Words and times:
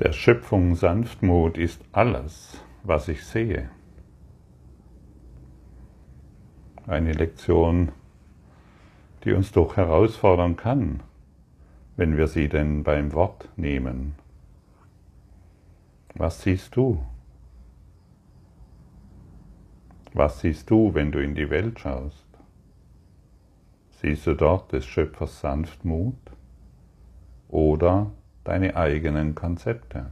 Der 0.00 0.12
Schöpfung 0.12 0.76
Sanftmut 0.76 1.58
ist 1.58 1.82
alles, 1.90 2.62
was 2.84 3.08
ich 3.08 3.24
sehe. 3.24 3.68
Eine 6.86 7.12
Lektion, 7.12 7.90
die 9.24 9.32
uns 9.32 9.50
doch 9.50 9.76
herausfordern 9.76 10.54
kann, 10.54 11.00
wenn 11.96 12.16
wir 12.16 12.28
sie 12.28 12.48
denn 12.48 12.84
beim 12.84 13.12
Wort 13.12 13.48
nehmen. 13.56 14.14
Was 16.14 16.42
siehst 16.42 16.76
du? 16.76 17.04
Was 20.12 20.38
siehst 20.38 20.70
du, 20.70 20.94
wenn 20.94 21.10
du 21.10 21.20
in 21.20 21.34
die 21.34 21.50
Welt 21.50 21.80
schaust? 21.80 22.28
Siehst 23.90 24.28
du 24.28 24.34
dort 24.34 24.70
des 24.70 24.86
Schöpfers 24.86 25.40
Sanftmut 25.40 26.14
oder 27.48 28.12
deine 28.48 28.76
eigenen 28.76 29.34
Konzepte. 29.34 30.06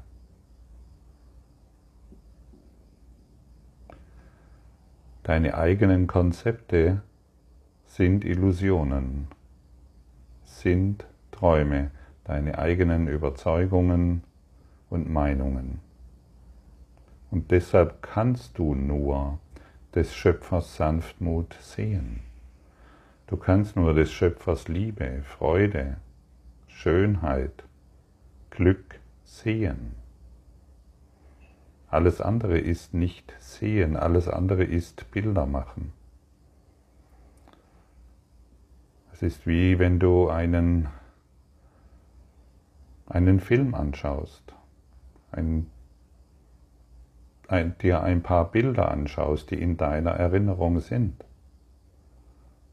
Deine 5.22 5.56
eigenen 5.56 6.06
Konzepte 6.06 7.00
sind 7.86 8.26
Illusionen, 8.26 9.28
sind 10.44 11.06
Träume, 11.30 11.90
deine 12.24 12.58
eigenen 12.58 13.08
Überzeugungen 13.08 14.22
und 14.90 15.08
Meinungen. 15.08 15.80
Und 17.30 17.50
deshalb 17.50 18.02
kannst 18.02 18.58
du 18.58 18.74
nur 18.74 19.38
des 19.94 20.14
Schöpfers 20.14 20.76
Sanftmut 20.76 21.54
sehen. 21.62 22.20
Du 23.28 23.38
kannst 23.38 23.76
nur 23.76 23.94
des 23.94 24.12
Schöpfers 24.12 24.68
Liebe, 24.68 25.22
Freude, 25.22 25.96
Schönheit, 26.68 27.64
Glück 28.56 28.98
sehen. 29.24 29.94
Alles 31.88 32.20
andere 32.20 32.58
ist 32.58 32.94
nicht 32.94 33.32
sehen, 33.38 33.96
alles 33.96 34.28
andere 34.28 34.64
ist 34.64 35.10
Bilder 35.10 35.46
machen. 35.46 35.92
Es 39.12 39.22
ist 39.22 39.46
wie 39.46 39.78
wenn 39.78 39.98
du 39.98 40.28
einen, 40.28 40.88
einen 43.06 43.40
Film 43.40 43.74
anschaust, 43.74 44.54
ein, 45.32 45.70
ein, 47.48 47.76
dir 47.78 48.02
ein 48.02 48.22
paar 48.22 48.50
Bilder 48.50 48.90
anschaust, 48.90 49.50
die 49.50 49.60
in 49.60 49.76
deiner 49.76 50.12
Erinnerung 50.12 50.80
sind. 50.80 51.24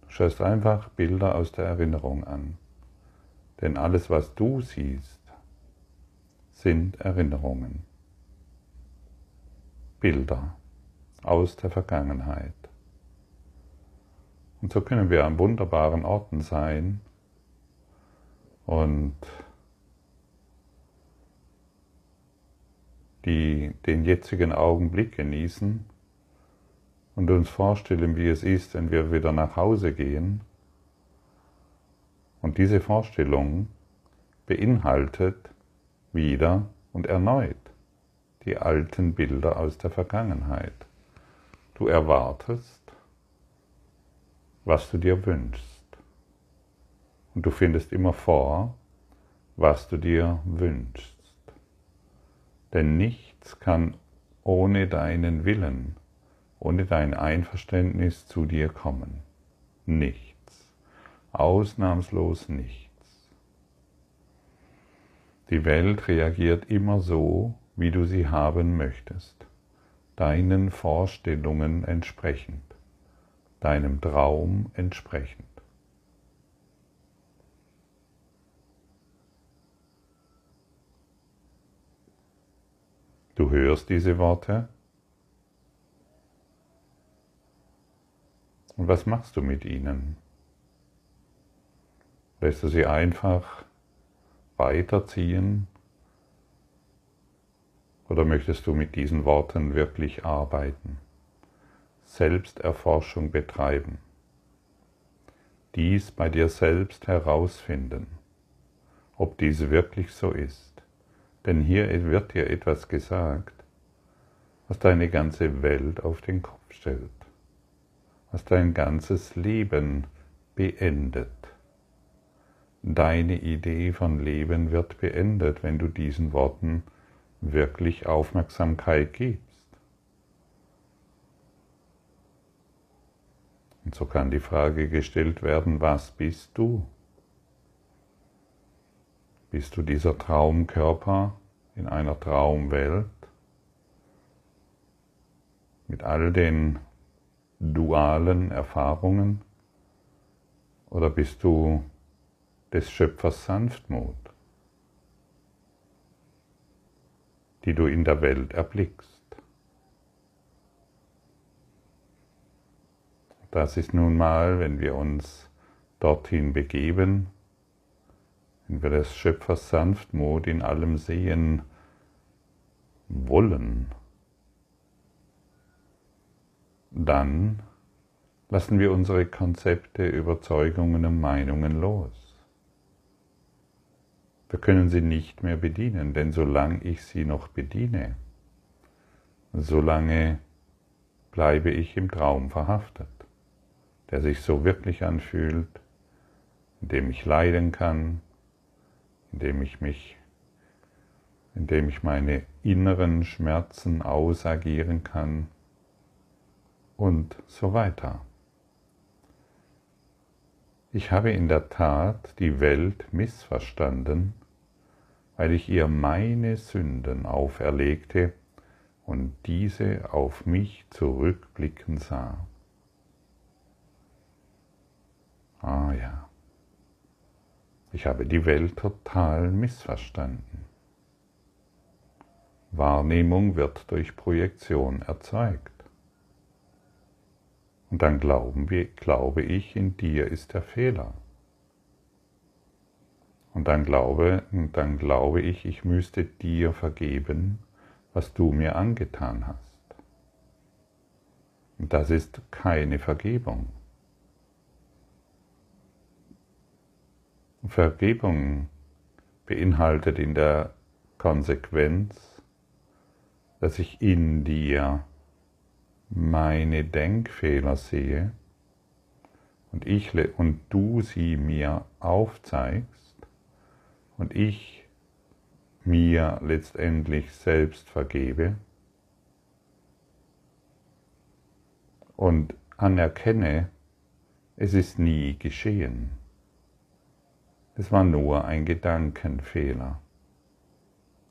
Du 0.03 0.09
schaust 0.09 0.41
einfach 0.41 0.89
Bilder 0.89 1.35
aus 1.35 1.51
der 1.51 1.65
Erinnerung 1.65 2.23
an. 2.23 2.57
Denn 3.59 3.77
alles, 3.77 4.09
was 4.09 4.33
du 4.35 4.61
siehst, 4.61 5.22
sind 6.63 6.99
Erinnerungen, 7.01 7.83
Bilder 9.99 10.55
aus 11.21 11.57
der 11.57 11.69
Vergangenheit. 11.69 12.53
Und 14.61 14.71
so 14.71 14.79
können 14.79 15.09
wir 15.09 15.25
an 15.25 15.37
wunderbaren 15.37 16.05
Orten 16.05 16.39
sein 16.39 17.01
und 18.65 19.15
die, 23.25 23.73
den 23.85 24.05
jetzigen 24.05 24.53
Augenblick 24.53 25.17
genießen 25.17 25.85
und 27.15 27.29
uns 27.29 27.49
vorstellen, 27.49 28.15
wie 28.15 28.29
es 28.29 28.43
ist, 28.43 28.73
wenn 28.73 28.89
wir 28.89 29.11
wieder 29.11 29.33
nach 29.33 29.57
Hause 29.57 29.93
gehen. 29.93 30.41
Und 32.41 32.57
diese 32.57 32.79
Vorstellung 32.79 33.67
beinhaltet 34.45 35.52
wieder 36.13 36.67
und 36.91 37.07
erneut 37.07 37.57
die 38.45 38.57
alten 38.57 39.13
Bilder 39.13 39.57
aus 39.57 39.77
der 39.77 39.89
Vergangenheit. 39.89 40.73
Du 41.75 41.87
erwartest, 41.87 42.93
was 44.65 44.89
du 44.91 44.97
dir 44.97 45.25
wünschst. 45.25 45.83
Und 47.35 47.45
du 47.45 47.51
findest 47.51 47.91
immer 47.91 48.13
vor, 48.13 48.75
was 49.55 49.87
du 49.87 49.97
dir 49.97 50.39
wünschst. 50.45 51.17
Denn 52.73 52.97
nichts 52.97 53.59
kann 53.59 53.95
ohne 54.43 54.87
deinen 54.87 55.45
Willen, 55.45 55.95
ohne 56.59 56.85
dein 56.85 57.13
Einverständnis 57.13 58.25
zu 58.27 58.45
dir 58.45 58.69
kommen. 58.69 59.21
Nichts. 59.85 60.67
Ausnahmslos 61.31 62.49
nichts. 62.49 62.92
Die 65.49 65.65
Welt 65.65 66.07
reagiert 66.07 66.69
immer 66.69 66.99
so, 66.99 67.53
wie 67.75 67.91
du 67.91 68.05
sie 68.05 68.27
haben 68.27 68.77
möchtest, 68.77 69.45
deinen 70.15 70.71
Vorstellungen 70.71 71.83
entsprechend, 71.83 72.63
deinem 73.59 73.99
Traum 73.99 74.71
entsprechend. 74.73 75.43
Du 83.35 83.49
hörst 83.49 83.89
diese 83.89 84.19
Worte 84.19 84.69
und 88.77 88.87
was 88.87 89.05
machst 89.05 89.35
du 89.35 89.41
mit 89.41 89.65
ihnen? 89.65 90.17
Lässt 92.39 92.61
du 92.61 92.67
sie 92.67 92.85
einfach 92.85 93.65
weiterziehen? 94.57 95.67
Oder 98.09 98.25
möchtest 98.25 98.67
du 98.67 98.73
mit 98.73 98.95
diesen 98.95 99.25
Worten 99.25 99.75
wirklich 99.75 100.25
arbeiten, 100.25 100.97
Selbsterforschung 102.05 103.31
betreiben, 103.31 103.97
dies 105.75 106.11
bei 106.11 106.29
dir 106.29 106.49
selbst 106.49 107.07
herausfinden, 107.07 108.07
ob 109.17 109.37
dies 109.37 109.69
wirklich 109.69 110.11
so 110.11 110.31
ist? 110.31 110.73
Denn 111.45 111.61
hier 111.61 112.05
wird 112.05 112.33
dir 112.33 112.49
etwas 112.49 112.87
gesagt, 112.87 113.53
was 114.67 114.79
deine 114.79 115.09
ganze 115.09 115.61
Welt 115.61 116.03
auf 116.03 116.21
den 116.21 116.41
Kopf 116.41 116.61
stellt, 116.69 117.09
was 118.31 118.45
dein 118.45 118.73
ganzes 118.73 119.35
Leben 119.35 120.05
beendet. 120.55 121.27
Deine 122.85 123.39
Idee 123.39 123.93
von 123.93 124.19
Leben 124.19 124.71
wird 124.71 124.99
beendet, 124.99 125.63
wenn 125.63 125.79
du 125.79 125.87
diesen 125.87 126.33
Worten 126.33 126.83
wirklich 127.39 128.05
Aufmerksamkeit 128.05 129.13
gibst. 129.13 129.65
Und 133.85 133.95
so 133.95 134.05
kann 134.05 134.31
die 134.31 134.41
Frage 134.41 134.89
gestellt 134.89 135.43
werden, 135.43 135.79
was 135.79 136.11
bist 136.11 136.51
du? 136.57 136.85
Bist 139.49 139.77
du 139.77 139.81
dieser 139.81 140.17
Traumkörper 140.17 141.39
in 141.75 141.87
einer 141.87 142.19
Traumwelt 142.19 143.07
mit 145.87 146.03
all 146.03 146.33
den 146.33 146.79
dualen 147.61 148.51
Erfahrungen? 148.51 149.41
Oder 150.89 151.09
bist 151.09 151.45
du 151.45 151.81
des 152.73 152.89
Schöpfers 152.89 153.45
Sanftmut, 153.45 154.15
die 157.65 157.75
du 157.75 157.85
in 157.85 158.03
der 158.03 158.21
Welt 158.21 158.53
erblickst. 158.53 159.21
Das 163.51 163.77
ist 163.77 163.93
nun 163.93 164.17
mal, 164.17 164.59
wenn 164.59 164.79
wir 164.79 164.95
uns 164.95 165.47
dorthin 165.99 166.53
begeben, 166.53 167.27
wenn 168.67 168.81
wir 168.81 168.89
des 168.89 169.15
Schöpfers 169.15 169.69
Sanftmut 169.69 170.47
in 170.47 170.63
allem 170.63 170.97
sehen 170.97 171.61
wollen, 173.07 173.91
dann 176.89 177.61
lassen 178.49 178.79
wir 178.79 178.91
unsere 178.91 179.27
Konzepte, 179.27 180.07
Überzeugungen 180.07 181.05
und 181.05 181.21
Meinungen 181.21 181.79
los. 181.79 182.22
Wir 184.53 184.59
können 184.59 184.87
sie 184.87 185.01
nicht 185.01 185.41
mehr 185.41 185.57
bedienen, 185.57 186.13
denn 186.13 186.31
solange 186.31 186.83
ich 186.83 187.03
sie 187.03 187.25
noch 187.25 187.47
bediene, 187.47 188.13
solange 189.51 190.37
bleibe 191.31 191.71
ich 191.71 191.97
im 191.97 192.11
Traum 192.11 192.51
verhaftet, 192.51 193.07
der 194.11 194.21
sich 194.21 194.41
so 194.41 194.63
wirklich 194.63 195.03
anfühlt, 195.03 195.81
in 196.81 196.87
dem 196.87 197.09
ich 197.09 197.25
leiden 197.25 197.71
kann, 197.71 198.21
in 199.31 199.39
dem 199.39 199.63
ich 199.63 199.81
mich, 199.81 200.17
in 201.55 201.65
dem 201.65 201.89
ich 201.89 202.03
meine 202.03 202.43
inneren 202.61 203.23
Schmerzen 203.23 204.03
ausagieren 204.03 205.03
kann 205.03 205.47
und 206.95 207.35
so 207.47 207.73
weiter. 207.73 208.21
Ich 210.91 211.11
habe 211.11 211.31
in 211.31 211.47
der 211.47 211.69
Tat 211.69 212.35
die 212.37 212.59
Welt 212.59 213.07
missverstanden 213.11 214.35
weil 215.37 215.51
ich 215.51 215.69
ihr 215.69 215.87
meine 215.87 216.57
Sünden 216.57 217.25
auferlegte 217.25 218.33
und 219.05 219.33
diese 219.45 220.13
auf 220.13 220.45
mich 220.45 220.85
zurückblicken 220.89 221.97
sah. 221.97 222.47
Ah 225.61 225.93
ja, 225.93 226.29
ich 227.91 228.05
habe 228.05 228.25
die 228.25 228.45
Welt 228.45 228.77
total 228.77 229.51
missverstanden. 229.51 230.65
Wahrnehmung 232.71 233.55
wird 233.55 233.89
durch 233.91 234.15
Projektion 234.15 235.03
erzeugt. 235.03 235.71
Und 237.91 238.01
dann 238.01 238.19
glauben 238.19 238.71
wir, 238.71 238.85
glaube 238.85 239.43
ich, 239.43 239.75
in 239.75 239.95
dir 239.95 240.27
ist 240.27 240.55
der 240.55 240.63
Fehler. 240.63 241.13
Und 243.53 243.67
dann 243.67 243.85
glaube, 243.85 244.43
dann 244.51 244.97
glaube 244.97 245.41
ich, 245.41 245.65
ich 245.65 245.85
müsste 245.85 246.23
dir 246.23 246.73
vergeben, 246.73 247.59
was 248.13 248.33
du 248.33 248.51
mir 248.51 248.75
angetan 248.75 249.47
hast. 249.47 249.73
Und 251.77 251.93
das 251.93 252.09
ist 252.09 252.41
keine 252.51 252.97
Vergebung. 252.97 253.67
Vergebung 257.67 258.69
beinhaltet 259.45 260.19
in 260.19 260.33
der 260.33 260.73
Konsequenz, 261.17 262.41
dass 263.59 263.79
ich 263.79 264.01
in 264.01 264.43
dir 264.43 265.05
meine 266.09 266.83
Denkfehler 266.83 267.75
sehe 267.75 268.31
und, 269.71 269.87
ich, 269.87 270.13
und 270.37 270.59
du 270.69 271.01
sie 271.01 271.37
mir 271.37 271.85
aufzeigst 271.99 273.02
und 274.23 274.33
ich 274.33 274.85
mir 275.83 276.39
letztendlich 276.41 277.29
selbst 277.33 277.89
vergebe 277.89 278.55
und 282.15 282.55
anerkenne, 282.77 283.69
es 284.55 284.73
ist 284.73 284.97
nie 284.97 285.37
geschehen. 285.37 286.11
Es 287.75 287.91
war 287.91 288.05
nur 288.05 288.45
ein 288.45 288.63
Gedankenfehler, 288.63 289.99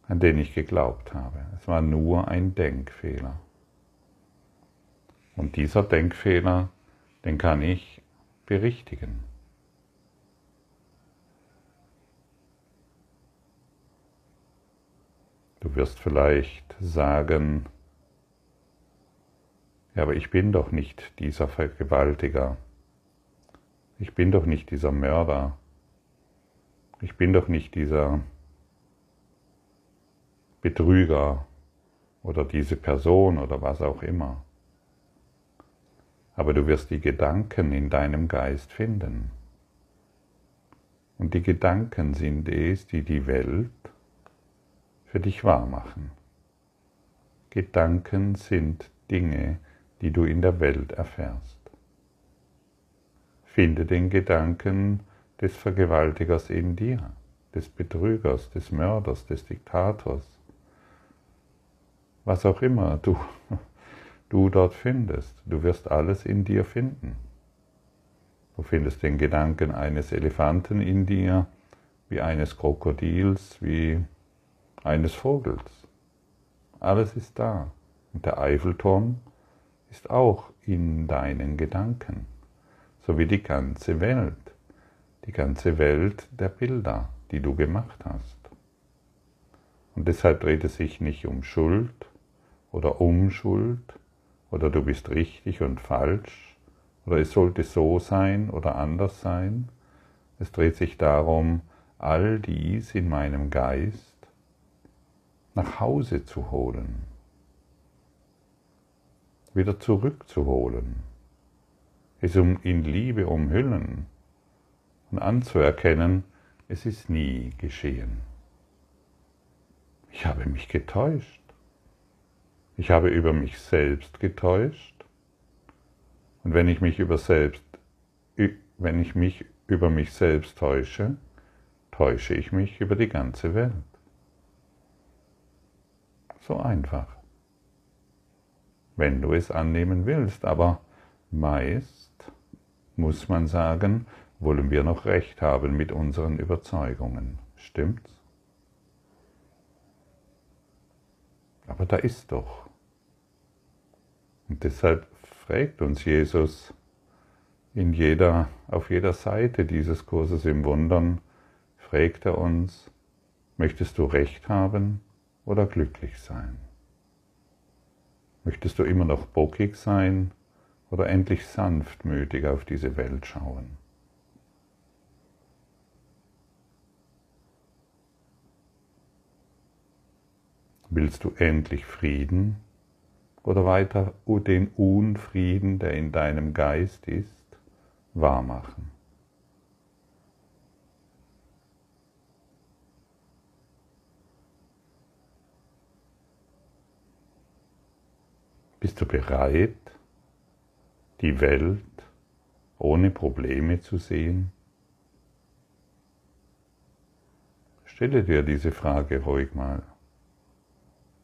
an 0.07 0.21
den 0.21 0.37
ich 0.37 0.55
geglaubt 0.55 1.15
habe. 1.15 1.47
Es 1.57 1.67
war 1.67 1.81
nur 1.81 2.29
ein 2.29 2.55
Denkfehler. 2.55 3.41
Und 5.35 5.57
dieser 5.57 5.83
Denkfehler, 5.83 6.69
den 7.25 7.39
kann 7.39 7.63
ich 7.63 8.03
berichtigen. 8.45 9.32
Du 15.63 15.75
wirst 15.75 15.99
vielleicht 15.99 16.75
sagen, 16.81 17.67
ja, 19.95 20.03
aber 20.03 20.15
ich 20.15 20.31
bin 20.31 20.53
doch 20.53 20.73
nicht 20.73 21.19
dieser 21.19 21.49
Vergewaltiger. 21.49 22.57
Ich 23.99 24.15
bin 24.15 24.31
doch 24.31 24.45
nicht 24.45 24.71
dieser 24.71 24.93
Mörder. 24.93 25.57
Ich 27.01 27.17
bin 27.17 27.33
doch 27.33 27.49
nicht 27.49 27.75
dieser 27.75 28.21
Betrüger 30.61 31.47
oder 32.23 32.45
diese 32.45 32.77
Person 32.77 33.39
oder 33.39 33.63
was 33.63 33.81
auch 33.81 34.03
immer 34.03 34.45
aber 36.35 36.55
du 36.55 36.67
wirst 36.67 36.91
die 36.91 37.01
Gedanken 37.01 37.73
in 37.73 37.91
deinem 37.91 38.29
Geist 38.29 38.73
finden. 38.73 39.31
Und 41.19 41.35
die 41.35 41.43
Gedanken 41.43 42.15
sind 42.15 42.49
es, 42.49 42.87
die 42.87 43.03
die 43.03 43.27
Welt 43.27 43.71
für 45.13 45.21
dich 45.21 45.45
wahr 45.45 45.67
machen. 45.67 46.11
Gedanken 47.51 48.35
sind 48.35 48.91
Dinge, 49.11 49.59
die 50.01 50.11
du 50.11 50.25
in 50.25 50.41
der 50.41 50.59
Welt 50.59 50.93
erfährst. 50.93 51.61
Finde 53.45 53.85
den 53.85 54.09
Gedanken 54.09 55.01
des 55.39 55.55
Vergewaltigers 55.55 56.49
in 56.49 56.77
dir, 56.77 57.13
des 57.55 57.69
Betrügers, 57.69 58.49
des 58.53 58.73
Mörders, 58.73 59.27
des 59.27 59.45
Diktators, 59.45 60.27
was 62.25 62.47
auch 62.47 62.63
immer 62.63 62.97
du 62.97 63.15
du 64.31 64.49
dort 64.49 64.73
findest. 64.73 65.37
Du 65.45 65.63
wirst 65.63 65.91
alles 65.91 66.25
in 66.25 66.43
dir 66.43 66.65
finden. 66.65 67.17
Du 68.57 68.63
findest 68.63 69.03
den 69.03 69.19
Gedanken 69.19 69.73
eines 69.73 70.11
Elefanten 70.11 70.81
in 70.81 71.05
dir, 71.05 71.49
wie 72.09 72.23
eines 72.23 72.57
Krokodils, 72.57 73.59
wie 73.61 74.03
eines 74.85 75.15
Vogels. 75.15 75.87
Alles 76.81 77.17
ist 77.17 77.39
da. 77.39 77.71
Und 78.13 78.27
der 78.27 78.39
Eiffelturm 78.39 79.21
ist 79.91 80.11
auch 80.11 80.51
in 80.63 81.07
deinen 81.07 81.57
Gedanken, 81.57 82.27
so 83.07 83.19
wie 83.19 83.27
die 83.27 83.43
ganze 83.43 84.01
Welt, 84.01 84.35
die 85.27 85.33
ganze 85.33 85.79
Welt 85.79 86.29
der 86.31 86.49
Bilder, 86.49 87.09
die 87.31 87.41
du 87.41 87.55
gemacht 87.55 88.05
hast. 88.05 88.37
Und 89.95 90.09
deshalb 90.09 90.41
dreht 90.41 90.65
es 90.65 90.77
sich 90.77 91.01
nicht 91.01 91.27
um 91.27 91.43
Schuld 91.43 92.07
oder 92.71 93.01
Umschuld, 93.01 93.81
oder 94.53 94.69
du 94.69 94.83
bist 94.83 95.09
richtig 95.09 95.63
und 95.63 95.81
falsch 95.81 96.57
oder 97.07 97.17
es 97.17 97.33
sollte 97.33 97.65
so 97.65 97.99
sein 97.99 98.51
oder 98.51 98.77
anders 98.77 99.21
sein. 99.21 99.69
Es 100.39 100.53
dreht 100.53 100.77
sich 100.77 100.99
darum, 100.99 101.63
all 101.99 102.39
dies 102.39 102.95
in 102.95 103.09
meinem 103.09 103.51
Geist 103.51 104.12
nach 105.55 105.81
Hause 105.81 106.25
zu 106.25 106.51
holen, 106.51 107.05
wieder 109.55 109.79
zurückzuholen, 109.79 110.97
es 112.21 112.37
um 112.37 112.61
in 112.63 112.85
Liebe 112.85 113.27
umhüllen 113.27 114.07
und 115.11 115.19
anzuerkennen, 115.19 116.25
es 116.69 116.87
ist 116.87 117.11
nie 117.11 117.53
geschehen. 117.59 118.19
Ich 120.11 120.27
habe 120.27 120.49
mich 120.49 120.69
getäuscht. 120.69 121.41
Ich 122.77 122.91
habe 122.91 123.09
über 123.09 123.33
mich 123.33 123.59
selbst 123.59 124.21
getäuscht. 124.21 125.05
Und 126.45 126.55
wenn 126.55 126.69
ich 126.69 126.81
mich 126.81 126.99
über 126.99 127.19
selbst, 127.19 127.63
wenn 128.79 129.01
ich 129.01 129.15
mich 129.15 129.45
über 129.67 129.91
mich 129.91 130.13
selbst 130.13 130.59
täusche, 130.59 131.17
täusche 131.91 132.35
ich 132.35 132.53
mich 132.53 132.81
über 132.81 132.97
die 132.97 133.09
ganze 133.09 133.55
Welt. 133.55 133.73
So 136.43 136.59
einfach. 136.59 137.07
Wenn 138.97 139.23
du 139.23 139.33
es 139.33 139.51
annehmen 139.53 140.07
willst, 140.07 140.45
aber 140.45 140.81
meist 141.31 142.33
muss 142.97 143.29
man 143.29 143.47
sagen, 143.47 144.07
wollen 144.41 144.71
wir 144.71 144.83
noch 144.83 145.05
recht 145.05 145.41
haben 145.41 145.77
mit 145.77 145.93
unseren 145.93 146.39
Überzeugungen. 146.39 147.39
Stimmt's? 147.55 148.11
Aber 151.69 151.87
da 151.87 151.97
ist 151.97 152.33
doch. 152.33 152.69
Und 154.49 154.65
deshalb 154.65 155.07
fragt 155.47 155.81
uns 155.81 156.05
Jesus 156.05 156.75
in 157.73 157.93
jeder, 157.93 158.49
auf 158.67 158.91
jeder 158.91 159.13
Seite 159.13 159.65
dieses 159.65 160.07
Kurses 160.07 160.45
im 160.45 160.65
Wundern, 160.65 161.21
fragt 161.79 162.27
er 162.27 162.37
uns, 162.37 162.91
möchtest 163.57 163.97
du 163.97 164.05
Recht 164.07 164.49
haben 164.49 165.01
oder 165.45 165.67
glücklich 165.67 166.19
sein? 166.19 166.59
Möchtest 168.45 168.79
du 168.79 168.85
immer 168.85 169.05
noch 169.05 169.27
bockig 169.27 169.77
sein 169.77 170.33
oder 170.91 171.09
endlich 171.09 171.47
sanftmütig 171.47 172.47
auf 172.47 172.65
diese 172.65 172.97
Welt 172.97 173.27
schauen? 173.27 173.79
Willst 180.91 181.25
du 181.25 181.33
endlich 181.39 181.87
Frieden 181.87 182.57
oder 183.43 183.65
weiter 183.65 184.13
den 184.27 184.69
Unfrieden, 184.77 185.79
der 185.79 185.95
in 185.95 186.13
deinem 186.13 186.53
Geist 186.53 187.09
ist, 187.09 187.47
wahrmachen? 188.13 189.02
Bist 198.83 199.01
du 199.01 199.07
bereit, 199.07 199.77
die 201.21 201.41
Welt 201.41 201.79
ohne 202.79 203.13
Probleme 203.13 203.81
zu 203.81 203.97
sehen? 203.97 204.51
Stelle 207.85 208.25
dir 208.25 208.43
diese 208.43 208.73
Frage 208.73 209.23
ruhig 209.23 209.55
mal. 209.55 209.85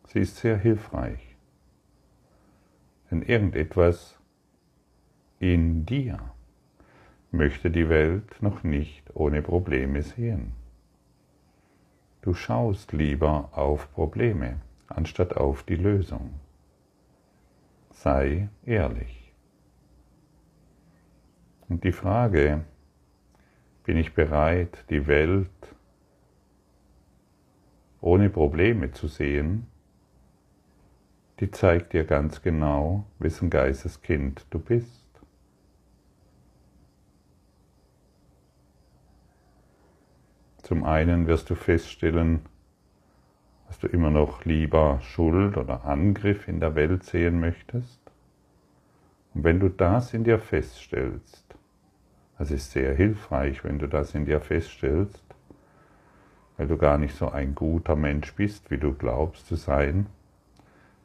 Sie 0.07 0.21
ist 0.21 0.37
sehr 0.37 0.57
hilfreich. 0.57 1.35
Denn 3.11 3.23
irgendetwas 3.23 4.17
in 5.41 5.85
dir 5.85 6.21
möchte 7.33 7.73
die 7.73 7.89
Welt 7.89 8.41
noch 8.41 8.63
nicht 8.63 9.17
ohne 9.17 9.43
Probleme 9.43 10.03
sehen. 10.03 10.53
Du 12.23 12.35
schaust 12.35 12.93
lieber 12.93 13.49
auf 13.51 13.93
Probleme 13.95 14.61
anstatt 14.87 15.37
auf 15.37 15.65
die 15.65 15.75
Lösung. 15.75 16.39
Sei 17.99 18.49
ehrlich. 18.65 19.35
Und 21.69 21.83
die 21.83 21.91
Frage, 21.91 22.65
bin 23.83 23.97
ich 23.97 24.15
bereit, 24.15 24.85
die 24.89 25.09
Welt 25.09 25.75
ohne 28.01 28.31
Probleme 28.31 28.93
zu 28.93 29.09
sehen, 29.09 29.67
die 31.41 31.51
zeigt 31.51 31.93
dir 31.93 32.05
ganz 32.05 32.41
genau, 32.41 33.05
wessen 33.19 33.51
Geisteskind 33.51 34.47
du 34.51 34.61
bist. 34.61 35.09
Zum 40.63 40.85
einen 40.85 41.27
wirst 41.27 41.51
du 41.51 41.57
feststellen, 41.57 42.43
dass 43.69 43.79
du 43.79 43.87
immer 43.87 44.11
noch 44.11 44.45
lieber 44.45 44.99
Schuld 45.03 45.57
oder 45.57 45.85
Angriff 45.85 46.49
in 46.49 46.59
der 46.59 46.75
Welt 46.75 47.05
sehen 47.05 47.39
möchtest. 47.39 48.01
Und 49.35 49.45
wenn 49.45 49.61
du 49.61 49.69
das 49.69 50.15
in 50.15 50.25
dir 50.25 50.39
feststellst, 50.39 51.45
das 52.39 52.51
ist 52.51 52.73
sehr 52.73 52.95
hilfreich, 52.95 53.63
wenn 53.65 53.79
du 53.79 53.87
das 53.87 54.15
in 54.15 54.25
dir 54.25 54.41
feststellst, 54.41 55.23
weil 56.57 56.67
du 56.67 56.79
gar 56.79 56.99
nicht 56.99 57.15
so 57.15 57.31
ein 57.31 57.55
guter 57.55 57.95
Mensch 57.95 58.35
bist, 58.35 58.71
wie 58.71 58.79
du 58.79 58.95
glaubst 58.95 59.47
zu 59.47 59.55
sein, 59.55 60.07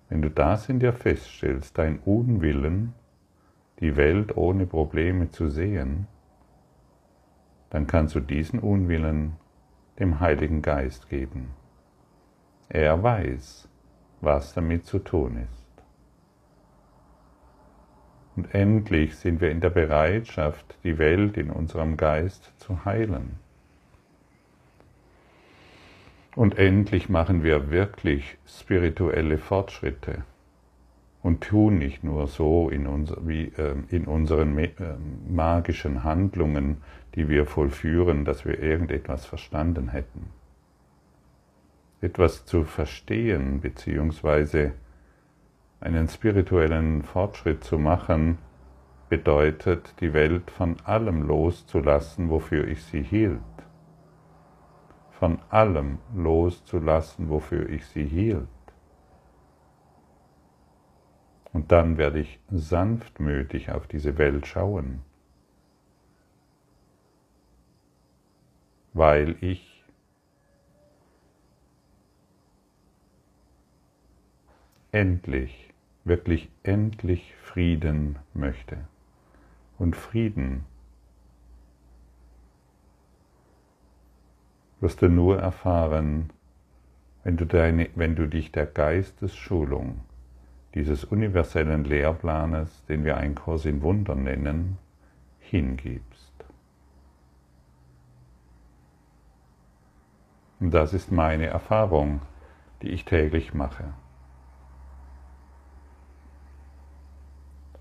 wenn 0.10 0.22
du 0.22 0.30
das 0.30 0.70
in 0.70 0.80
dir 0.80 0.94
feststellst, 0.94 1.78
dein 1.78 2.00
Unwillen, 2.00 2.94
die 3.80 3.98
Welt 3.98 4.38
ohne 4.38 4.66
Probleme 4.66 5.30
zu 5.32 5.50
sehen, 5.50 6.08
dann 7.72 7.88
kannst 7.88 8.16
du 8.16 8.20
diesen 8.20 8.60
Unwillen 8.60 9.34
dem 10.00 10.20
Heiligen 10.20 10.62
Geist 10.62 11.10
geben. 11.10 11.50
Er 12.74 13.04
weiß, 13.04 13.70
was 14.22 14.56
damit 14.56 14.88
zu 14.88 14.98
tun 14.98 15.38
ist. 15.38 15.84
Und 18.36 18.52
endlich 18.56 19.16
sind 19.16 19.42
wir 19.42 19.52
in 19.52 19.62
der 19.62 19.70
Bereitschaft, 19.70 20.80
die 20.84 20.98
Welt 20.98 21.38
in 21.38 21.52
unserem 21.52 21.98
Geist 21.98 22.52
zu 22.58 22.84
heilen. 22.84 23.36
Und 26.36 26.58
endlich 26.58 27.10
machen 27.10 27.44
wir 27.44 27.70
wirklich 27.70 28.40
spirituelle 28.48 29.38
Fortschritte 29.38 30.24
und 31.22 31.42
tun 31.42 31.78
nicht 31.78 32.04
nur 32.04 32.26
so 32.26 32.70
in, 32.70 32.88
unser, 32.88 33.28
wie, 33.28 33.52
äh, 33.56 33.76
in 33.90 34.06
unseren 34.06 34.58
äh, 34.58 34.72
magischen 35.30 36.04
Handlungen, 36.04 36.78
die 37.14 37.30
wir 37.30 37.46
vollführen, 37.46 38.26
dass 38.26 38.46
wir 38.46 38.58
irgendetwas 38.58 39.28
verstanden 39.28 39.90
hätten. 39.90 40.32
Etwas 42.04 42.46
zu 42.46 42.64
verstehen 42.64 43.62
bzw. 43.62 44.72
einen 45.80 46.08
spirituellen 46.08 47.04
Fortschritt 47.04 47.64
zu 47.64 47.80
machen, 47.80 48.38
bedeutet, 49.10 49.96
die 50.02 50.14
Welt 50.14 50.52
von 50.52 50.76
allem 50.84 51.24
loszulassen, 51.24 52.30
wofür 52.30 52.68
ich 52.68 52.84
sie 52.84 53.02
hielt 53.02 53.42
von 55.24 55.40
allem 55.52 56.00
loszulassen, 56.14 57.30
wofür 57.30 57.70
ich 57.70 57.86
sie 57.86 58.06
hielt. 58.06 58.50
Und 61.54 61.72
dann 61.72 61.98
werde 61.98 62.20
ich 62.20 62.42
sanftmütig 62.50 63.72
auf 63.72 63.88
diese 63.88 64.18
Welt 64.18 64.46
schauen, 64.48 65.02
weil 68.92 69.38
ich 69.40 69.73
endlich, 74.94 75.74
wirklich 76.06 76.50
endlich 76.64 77.36
Frieden 77.42 78.20
möchte. 78.34 78.78
Und 79.78 79.96
Frieden 79.96 80.64
wirst 84.80 85.02
du 85.02 85.10
nur 85.10 85.40
erfahren, 85.40 86.30
wenn 87.24 87.38
du, 87.38 87.46
deine, 87.46 87.90
wenn 87.96 88.16
du 88.16 88.28
dich 88.28 88.52
der 88.52 88.66
Geistesschulung 88.66 90.02
dieses 90.76 91.06
universellen 91.06 91.84
Lehrplanes, 91.84 92.86
den 92.86 93.04
wir 93.04 93.18
einen 93.18 93.36
Kurs 93.36 93.66
in 93.66 93.82
Wundern 93.82 94.24
nennen, 94.24 94.78
hingibst. 95.40 96.34
Und 100.60 100.72
das 100.72 100.94
ist 100.94 101.12
meine 101.12 101.48
Erfahrung, 101.48 102.22
die 102.82 102.90
ich 102.90 103.06
täglich 103.06 103.54
mache. 103.54 103.94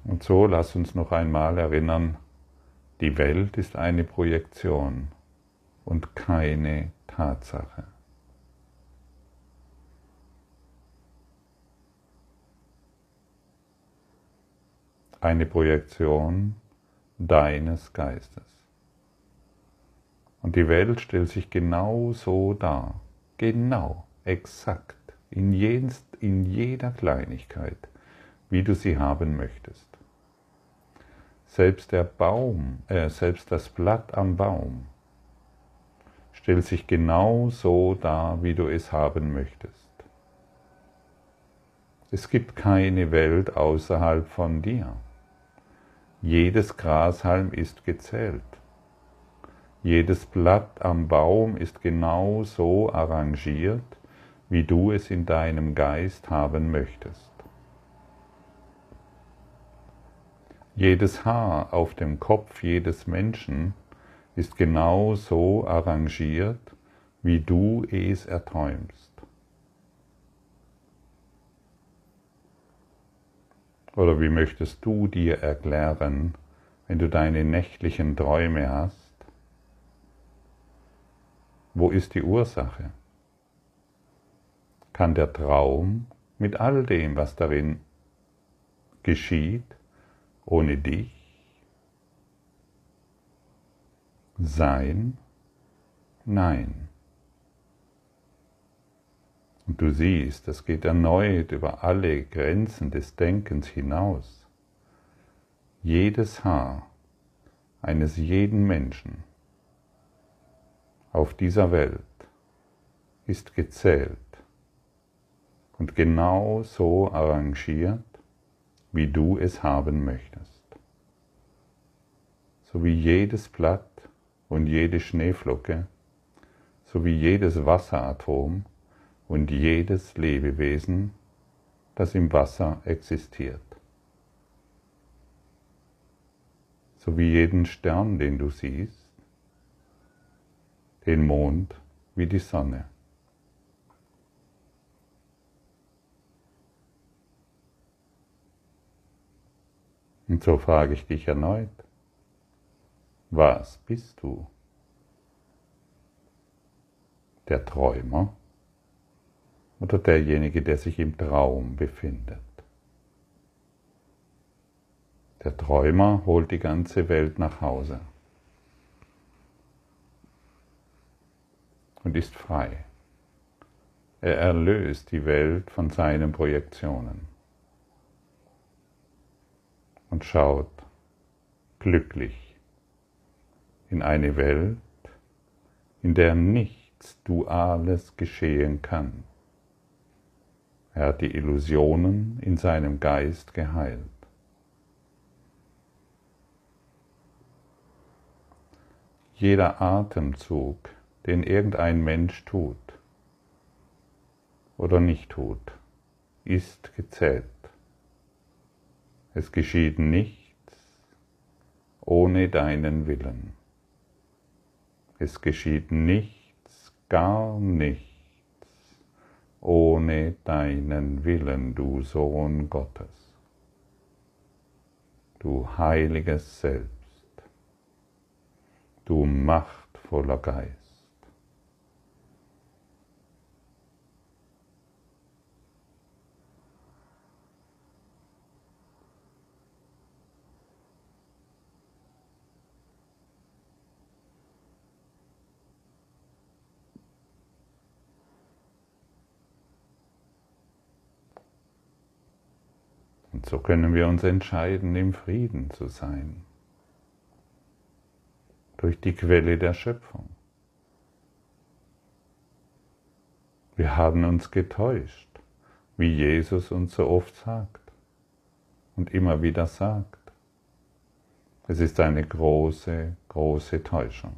Und 0.04 0.22
so 0.22 0.46
lass 0.46 0.74
uns 0.74 0.94
noch 0.94 1.12
einmal 1.12 1.58
erinnern, 1.58 2.16
die 3.00 3.18
Welt 3.18 3.56
ist 3.56 3.76
eine 3.76 4.04
Projektion 4.04 5.08
und 5.84 6.14
keine 6.16 6.90
Tatsache. 7.06 7.84
Eine 15.20 15.46
Projektion 15.46 16.56
deines 17.18 17.92
Geistes. 17.92 18.44
Und 20.42 20.56
die 20.56 20.66
Welt 20.66 21.00
stellt 21.00 21.28
sich 21.28 21.50
genau 21.50 22.12
so 22.12 22.54
dar, 22.54 23.00
genau, 23.38 24.04
exakt, 24.24 24.96
in, 25.30 25.52
jenst, 25.52 26.04
in 26.16 26.46
jeder 26.46 26.90
Kleinigkeit, 26.90 27.78
wie 28.50 28.64
du 28.64 28.74
sie 28.74 28.98
haben 28.98 29.36
möchtest. 29.36 29.91
Selbst 31.54 31.92
der 31.92 32.04
Baum, 32.04 32.78
äh, 32.88 33.10
selbst 33.10 33.52
das 33.52 33.68
Blatt 33.68 34.16
am 34.16 34.36
Baum 34.36 34.86
Stell 36.32 36.62
sich 36.62 36.86
genau 36.86 37.50
so 37.50 37.94
dar, 37.94 38.42
wie 38.42 38.54
du 38.54 38.68
es 38.68 38.90
haben 38.90 39.34
möchtest. 39.34 39.90
Es 42.10 42.30
gibt 42.30 42.56
keine 42.56 43.10
Welt 43.10 43.54
außerhalb 43.54 44.26
von 44.28 44.62
dir. 44.62 44.96
Jedes 46.22 46.78
Grashalm 46.78 47.52
ist 47.52 47.84
gezählt. 47.84 48.40
Jedes 49.82 50.24
Blatt 50.24 50.80
am 50.80 51.06
Baum 51.06 51.58
ist 51.58 51.82
genau 51.82 52.44
so 52.44 52.90
arrangiert, 52.90 53.84
wie 54.48 54.64
du 54.64 54.90
es 54.90 55.10
in 55.10 55.26
deinem 55.26 55.74
Geist 55.74 56.30
haben 56.30 56.70
möchtest. 56.70 57.31
Jedes 60.74 61.24
Haar 61.24 61.74
auf 61.74 61.94
dem 61.94 62.18
Kopf 62.18 62.62
jedes 62.62 63.06
Menschen 63.06 63.74
ist 64.36 64.56
genau 64.56 65.14
so 65.14 65.66
arrangiert, 65.66 66.74
wie 67.22 67.40
du 67.40 67.84
es 67.90 68.24
erträumst. 68.24 69.12
Oder 73.94 74.18
wie 74.20 74.30
möchtest 74.30 74.84
du 74.84 75.06
dir 75.08 75.40
erklären, 75.42 76.34
wenn 76.88 76.98
du 76.98 77.08
deine 77.10 77.44
nächtlichen 77.44 78.16
Träume 78.16 78.70
hast? 78.70 79.14
Wo 81.74 81.90
ist 81.90 82.14
die 82.14 82.22
Ursache? 82.22 82.90
Kann 84.94 85.14
der 85.14 85.32
Traum 85.32 86.06
mit 86.38 86.58
all 86.58 86.84
dem, 86.84 87.16
was 87.16 87.36
darin 87.36 87.80
geschieht, 89.02 89.64
ohne 90.44 90.76
dich 90.78 91.22
Sein, 94.38 95.18
Nein. 96.24 96.88
Und 99.66 99.80
du 99.80 99.90
siehst, 99.90 100.48
das 100.48 100.64
geht 100.64 100.84
erneut 100.84 101.52
über 101.52 101.84
alle 101.84 102.24
Grenzen 102.24 102.90
des 102.90 103.14
Denkens 103.16 103.68
hinaus. 103.68 104.46
Jedes 105.82 106.44
Haar 106.44 106.86
eines 107.80 108.16
jeden 108.16 108.66
Menschen 108.66 109.24
auf 111.12 111.34
dieser 111.34 111.70
Welt 111.72 112.00
ist 113.26 113.54
gezählt 113.54 114.18
und 115.78 115.94
genau 115.94 116.62
so 116.62 117.12
arrangiert, 117.12 118.11
wie 118.92 119.08
du 119.08 119.38
es 119.38 119.62
haben 119.62 120.04
möchtest. 120.04 120.62
So 122.64 122.84
wie 122.84 122.94
jedes 122.94 123.48
Blatt 123.48 123.88
und 124.48 124.66
jede 124.66 125.00
Schneeflocke 125.00 125.86
sowie 126.92 127.16
jedes 127.16 127.64
Wasseratom 127.64 128.64
und 129.26 129.50
jedes 129.50 130.14
Lebewesen, 130.18 131.12
das 131.94 132.14
im 132.14 132.30
Wasser 132.32 132.82
existiert. 132.84 133.60
Sowie 136.96 137.30
jeden 137.30 137.64
Stern, 137.64 138.18
den 138.18 138.38
du 138.38 138.50
siehst, 138.50 139.08
den 141.06 141.26
Mond 141.26 141.74
wie 142.14 142.26
die 142.26 142.38
Sonne. 142.38 142.84
Und 150.28 150.42
so 150.42 150.58
frage 150.58 150.94
ich 150.94 151.06
dich 151.06 151.28
erneut, 151.28 151.68
was 153.30 153.78
bist 153.78 154.22
du? 154.22 154.46
Der 157.48 157.64
Träumer 157.64 158.32
oder 159.80 159.98
derjenige, 159.98 160.62
der 160.62 160.78
sich 160.78 160.98
im 160.98 161.16
Traum 161.16 161.76
befindet? 161.76 162.38
Der 165.42 165.56
Träumer 165.56 166.22
holt 166.24 166.50
die 166.52 166.58
ganze 166.58 167.08
Welt 167.08 167.38
nach 167.38 167.60
Hause 167.60 168.00
und 172.04 172.16
ist 172.16 172.34
frei. 172.34 172.84
Er 174.20 174.36
erlöst 174.38 175.10
die 175.10 175.24
Welt 175.24 175.70
von 175.70 175.90
seinen 175.90 176.30
Projektionen 176.30 177.31
und 180.12 180.26
schaut 180.26 180.70
glücklich 181.78 182.54
in 183.88 184.02
eine 184.02 184.36
Welt, 184.36 184.76
in 186.02 186.12
der 186.12 186.34
nichts 186.34 187.16
Duales 187.24 188.14
geschehen 188.18 188.82
kann. 188.82 189.24
Er 190.92 191.06
hat 191.06 191.22
die 191.22 191.34
Illusionen 191.34 192.38
in 192.42 192.58
seinem 192.58 193.00
Geist 193.00 193.54
geheilt. 193.54 194.04
Jeder 199.36 199.80
Atemzug, 199.80 200.90
den 201.26 201.42
irgendein 201.42 202.02
Mensch 202.04 202.44
tut, 202.44 202.76
oder 204.76 205.00
nicht 205.00 205.30
tut, 205.30 205.72
ist 206.44 206.94
gezählt. 206.96 207.46
Es 209.34 209.50
geschieht 209.50 209.98
nichts 209.98 210.42
ohne 212.02 212.48
deinen 212.48 213.06
Willen. 213.06 213.54
Es 215.18 215.40
geschieht 215.40 215.90
nichts, 215.90 216.92
gar 217.08 217.58
nichts 217.58 218.08
ohne 219.62 220.34
deinen 220.44 221.24
Willen, 221.24 221.74
du 221.74 222.02
Sohn 222.02 222.68
Gottes, 222.68 223.32
du 225.38 225.68
heiliges 225.78 226.60
Selbst, 226.60 227.42
du 229.04 229.24
machtvoller 229.24 230.38
Geist. 230.38 230.81
So 253.44 253.58
können 253.58 253.94
wir 253.94 254.06
uns 254.06 254.22
entscheiden, 254.22 254.94
im 254.96 255.12
Frieden 255.12 255.70
zu 255.70 255.88
sein. 255.88 256.42
Durch 258.76 259.00
die 259.00 259.12
Quelle 259.12 259.58
der 259.58 259.74
Schöpfung. 259.74 260.28
Wir 263.76 263.96
haben 263.96 264.24
uns 264.24 264.50
getäuscht, 264.50 265.28
wie 265.96 266.14
Jesus 266.14 266.70
uns 266.70 266.94
so 266.94 267.08
oft 267.08 267.34
sagt 267.36 267.92
und 268.96 269.12
immer 269.12 269.42
wieder 269.42 269.66
sagt. 269.66 270.18
Es 271.68 271.80
ist 271.80 271.98
eine 272.00 272.24
große, 272.24 273.16
große 273.28 273.82
Täuschung. 273.82 274.34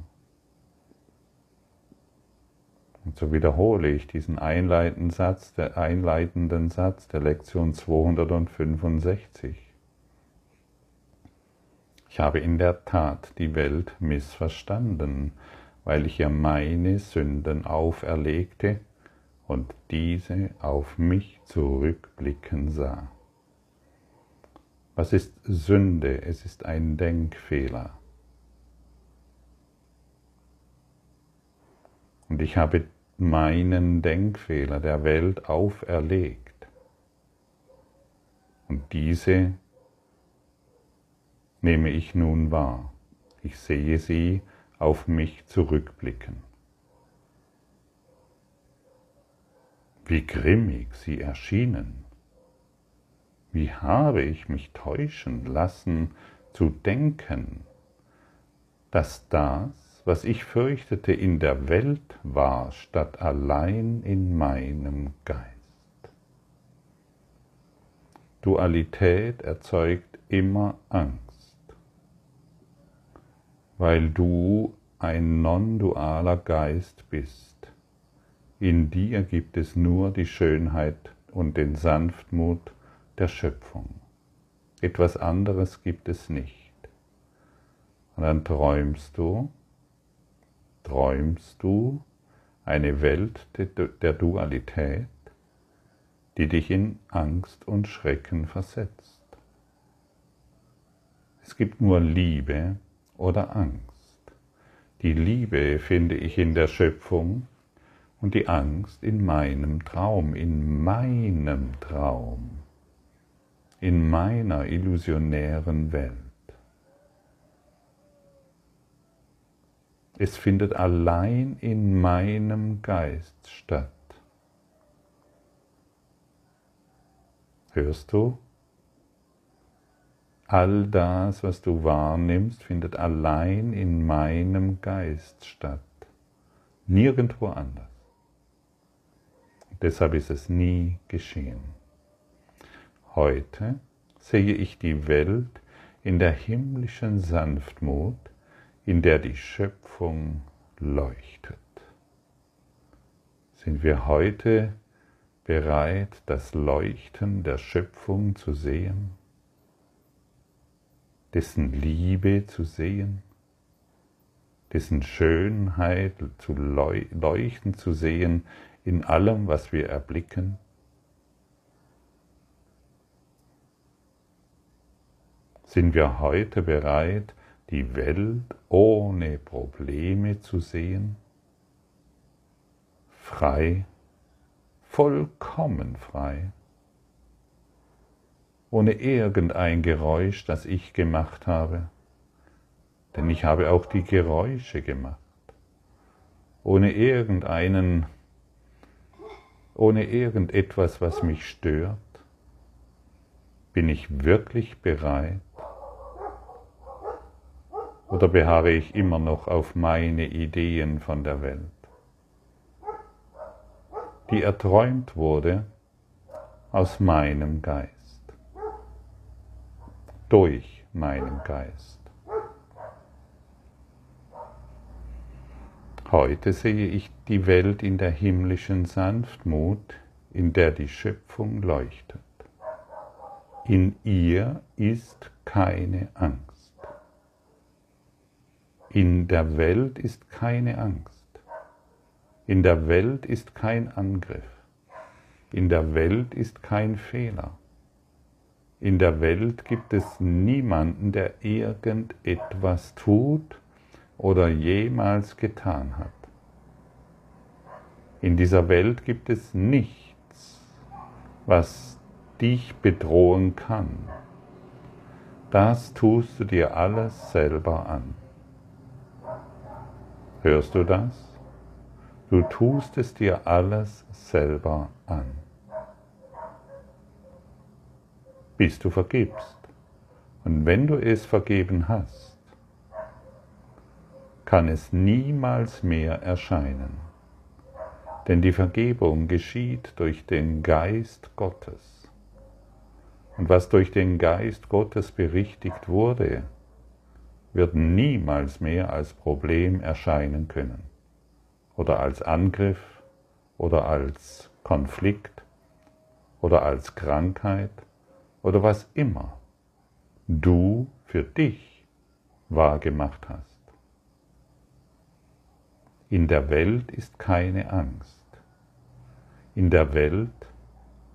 Und 3.04 3.18
so 3.18 3.32
wiederhole 3.32 3.90
ich 3.90 4.06
diesen 4.06 4.38
einleitenden 4.38 5.10
Satz, 5.10 5.52
der 5.52 5.76
einleitenden 5.76 6.70
Satz 6.70 7.06
der 7.08 7.20
Lektion 7.20 7.74
265. 7.74 9.56
Ich 12.08 12.20
habe 12.20 12.38
in 12.38 12.58
der 12.58 12.84
Tat 12.84 13.32
die 13.38 13.54
Welt 13.54 13.94
missverstanden, 13.98 15.32
weil 15.84 16.06
ich 16.06 16.18
ihr 16.20 16.30
meine 16.30 16.98
Sünden 16.98 17.66
auferlegte 17.66 18.80
und 19.46 19.74
diese 19.90 20.50
auf 20.60 20.96
mich 20.96 21.40
zurückblicken 21.44 22.70
sah. 22.70 23.10
Was 24.94 25.12
ist 25.12 25.34
Sünde? 25.42 26.22
Es 26.22 26.44
ist 26.44 26.64
ein 26.64 26.96
Denkfehler. 26.96 27.98
Und 32.28 32.40
ich 32.40 32.56
habe 32.56 32.84
meinen 33.18 34.03
Denkfehler 34.03 34.81
der 34.81 35.05
Welt 35.05 35.48
auferlegt. 35.48 36.68
Und 38.68 38.92
diese 38.92 39.55
nehme 41.61 41.90
ich 41.90 42.14
nun 42.14 42.50
wahr. 42.50 42.92
Ich 43.42 43.59
sehe 43.59 43.98
sie 43.98 44.42
auf 44.79 45.07
mich 45.07 45.46
zurückblicken. 45.46 46.42
Wie 50.07 50.27
grimmig 50.27 50.94
sie 50.94 51.20
erschienen. 51.20 52.05
Wie 53.53 53.72
habe 53.72 54.22
ich 54.22 54.48
mich 54.48 54.72
täuschen 54.72 55.46
lassen 55.46 56.11
zu 56.53 56.68
denken, 56.70 57.64
dass 58.90 59.29
das, 59.29 59.84
was 60.04 60.24
ich 60.24 60.44
fürchtete, 60.44 61.12
in 61.12 61.38
der 61.38 61.68
Welt 61.68 62.18
war, 62.22 62.72
statt 62.72 63.20
allein 63.20 64.02
in 64.02 64.36
meinem 64.36 65.14
Geist. 65.24 65.48
Dualität 68.42 69.40
erzeugt 69.40 70.18
immer 70.28 70.76
Angst, 70.90 71.56
weil 73.78 74.10
du 74.10 74.74
ein 74.98 75.40
non-dualer 75.40 76.36
Geist 76.36 77.08
bist. 77.08 77.54
In 78.60 78.90
dir 78.90 79.22
gibt 79.22 79.56
es 79.56 79.76
nur 79.76 80.10
die 80.10 80.26
Schönheit 80.26 81.10
und 81.32 81.56
den 81.56 81.76
Sanftmut 81.76 82.72
der 83.18 83.28
Schöpfung. 83.28 83.88
Etwas 84.82 85.16
anderes 85.16 85.82
gibt 85.82 86.08
es 86.10 86.28
nicht. 86.28 86.72
Und 88.16 88.24
dann 88.24 88.44
träumst 88.44 89.16
du 89.16 89.50
träumst 90.85 91.62
du 91.62 92.03
eine 92.64 93.03
Welt 93.03 93.47
der 93.57 94.12
Dualität, 94.12 95.07
die 96.38 96.49
dich 96.49 96.70
in 96.70 96.99
Angst 97.09 97.66
und 97.66 97.88
Schrecken 97.88 98.47
versetzt. 98.47 99.20
Es 101.42 101.57
gibt 101.57 101.81
nur 101.81 102.01
Liebe 102.01 102.77
oder 103.16 103.55
Angst. 103.55 103.83
Die 105.03 105.12
Liebe 105.12 105.79
finde 105.79 106.16
ich 106.16 106.38
in 106.38 106.55
der 106.55 106.66
Schöpfung 106.66 107.47
und 108.20 108.35
die 108.35 108.49
Angst 108.49 109.03
in 109.03 109.25
meinem 109.25 109.85
Traum, 109.85 110.35
in 110.35 110.83
meinem 110.83 111.79
Traum, 111.81 112.51
in 113.81 114.09
meiner 114.09 114.64
illusionären 114.66 115.92
Welt. 115.92 116.23
Es 120.16 120.37
findet 120.37 120.74
allein 120.74 121.57
in 121.61 122.00
meinem 122.00 122.83
Geist 122.83 123.50
statt. 123.50 123.90
Hörst 127.72 128.12
du? 128.12 128.38
All 130.46 130.87
das, 130.87 131.42
was 131.42 131.62
du 131.62 131.83
wahrnimmst, 131.83 132.62
findet 132.62 132.96
allein 132.96 133.72
in 133.72 134.07
meinem 134.07 134.81
Geist 134.81 135.44
statt. 135.44 135.81
Nirgendwo 136.87 137.48
anders. 137.48 137.88
Deshalb 139.83 140.14
ist 140.14 140.31
es 140.31 140.48
nie 140.48 140.98
geschehen. 141.09 141.61
Heute 143.16 143.81
sehe 144.20 144.55
ich 144.55 144.79
die 144.79 145.09
Welt 145.09 145.61
in 146.05 146.18
der 146.20 146.33
himmlischen 146.33 147.18
Sanftmut, 147.18 148.23
in 148.87 149.03
der 149.03 149.18
die 149.18 149.37
Schöpfung 149.37 150.42
leuchtet. 150.79 151.59
Sind 153.55 153.83
wir 153.83 154.07
heute 154.07 154.75
bereit, 155.44 156.23
das 156.27 156.55
Leuchten 156.55 157.42
der 157.42 157.59
Schöpfung 157.59 158.37
zu 158.37 158.53
sehen, 158.53 159.12
dessen 161.33 161.73
Liebe 161.73 162.47
zu 162.47 162.64
sehen, 162.64 163.23
dessen 164.73 165.03
Schönheit 165.03 166.14
zu 166.38 166.53
leuchten 166.53 167.75
zu 167.75 167.92
sehen 167.92 168.44
in 168.85 169.05
allem, 169.05 169.47
was 169.47 169.73
wir 169.73 169.88
erblicken? 169.88 170.59
Sind 175.64 175.94
wir 175.94 176.20
heute 176.20 176.62
bereit, 176.62 177.35
die 177.74 177.96
Welt 177.96 178.54
ohne 178.68 179.37
Probleme 179.37 180.40
zu 180.40 180.60
sehen? 180.60 181.16
Frei, 183.20 183.84
vollkommen 184.84 185.96
frei, 185.96 186.52
ohne 188.70 188.92
irgendein 188.92 189.82
Geräusch, 189.82 190.44
das 190.44 190.66
ich 190.66 190.92
gemacht 190.92 191.48
habe, 191.48 191.88
denn 193.16 193.28
ich 193.28 193.44
habe 193.44 193.70
auch 193.70 193.87
die 193.87 194.04
Geräusche 194.04 194.80
gemacht, 194.80 195.18
ohne 196.62 196.92
irgendeinen, 196.92 198.06
ohne 199.74 200.04
irgendetwas, 200.04 201.00
was 201.00 201.24
mich 201.24 201.44
stört, 201.44 201.98
bin 203.72 203.88
ich 203.88 204.22
wirklich 204.22 204.78
bereit, 204.78 205.40
oder 208.08 208.28
beharre 208.28 208.70
ich 208.70 208.94
immer 208.94 209.18
noch 209.18 209.48
auf 209.48 209.74
meine 209.74 210.26
Ideen 210.26 211.00
von 211.00 211.24
der 211.24 211.42
Welt, 211.42 211.60
die 214.30 214.42
erträumt 214.42 215.16
wurde 215.16 215.64
aus 216.72 217.00
meinem 217.00 217.62
Geist, 217.62 218.22
durch 220.28 220.84
meinen 220.92 221.40
Geist? 221.44 222.00
Heute 226.10 226.52
sehe 226.52 226.86
ich 226.86 227.10
die 227.26 227.46
Welt 227.46 227.82
in 227.82 227.98
der 227.98 228.10
himmlischen 228.10 228.84
Sanftmut, 228.84 229.94
in 230.30 230.52
der 230.52 230.70
die 230.70 230.86
Schöpfung 230.86 231.62
leuchtet. 231.62 232.20
In 233.64 233.96
ihr 234.04 234.60
ist 234.76 235.30
keine 235.44 236.08
Angst. 236.14 236.53
In 238.94 239.26
der 239.26 239.57
Welt 239.57 239.98
ist 239.98 240.30
keine 240.30 240.78
Angst. 240.78 241.26
In 242.46 242.62
der 242.62 242.87
Welt 242.87 243.26
ist 243.26 243.52
kein 243.57 243.88
Angriff. 243.88 244.48
In 245.50 245.68
der 245.68 245.94
Welt 245.94 246.33
ist 246.33 246.62
kein 246.62 246.96
Fehler. 246.96 247.59
In 248.78 249.00
der 249.00 249.20
Welt 249.20 249.64
gibt 249.64 249.92
es 249.92 250.20
niemanden, 250.20 251.11
der 251.11 251.42
irgendetwas 251.42 252.94
tut 252.94 253.59
oder 254.16 254.46
jemals 254.46 255.37
getan 255.37 255.98
hat. 255.98 256.12
In 258.20 258.37
dieser 258.37 258.68
Welt 258.68 259.04
gibt 259.04 259.28
es 259.28 259.54
nichts, 259.54 260.64
was 261.46 261.98
dich 262.40 262.76
bedrohen 262.76 263.57
kann. 263.57 263.88
Das 265.50 265.94
tust 265.94 266.38
du 266.38 266.44
dir 266.44 266.76
alles 266.76 267.33
selber 267.33 267.88
an. 267.88 268.14
Hörst 270.44 270.74
du 270.74 270.85
das? 270.85 271.35
Du 272.28 272.42
tust 272.42 272.98
es 272.98 273.14
dir 273.14 273.46
alles 273.46 274.04
selber 274.11 274.90
an. 275.07 275.24
Bis 278.59 278.78
du 278.78 278.90
vergibst. 278.90 279.57
Und 280.44 280.66
wenn 280.66 280.87
du 280.87 280.96
es 280.96 281.24
vergeben 281.24 281.88
hast, 281.88 282.38
kann 284.44 284.68
es 284.68 284.92
niemals 284.92 285.83
mehr 285.83 286.22
erscheinen. 286.22 286.98
Denn 288.28 288.42
die 288.42 288.52
Vergebung 288.52 289.28
geschieht 289.28 289.94
durch 289.96 290.26
den 290.26 290.62
Geist 290.62 291.30
Gottes. 291.37 292.11
Und 293.38 293.48
was 293.48 293.70
durch 293.70 293.92
den 293.92 294.18
Geist 294.18 294.68
Gottes 294.68 295.11
berichtigt 295.11 295.88
wurde, 295.88 296.42
wird 297.54 297.74
niemals 297.74 298.60
mehr 298.60 298.92
als 298.92 299.14
Problem 299.14 299.80
erscheinen 299.80 300.48
können 300.48 300.82
oder 301.76 302.00
als 302.00 302.20
Angriff 302.20 303.02
oder 303.56 303.86
als 303.86 304.50
Konflikt 304.64 305.42
oder 306.40 306.62
als 306.62 306.94
Krankheit 306.94 307.70
oder 308.42 308.62
was 308.62 308.90
immer 308.94 309.38
du 310.26 310.88
für 311.06 311.22
dich 311.22 311.86
wahrgemacht 312.48 313.28
hast. 313.28 313.60
In 316.10 316.28
der 316.28 316.50
Welt 316.50 316.90
ist 316.90 317.18
keine 317.18 317.72
Angst. 317.72 318.22
In 319.54 319.70
der 319.70 319.94
Welt 319.94 320.48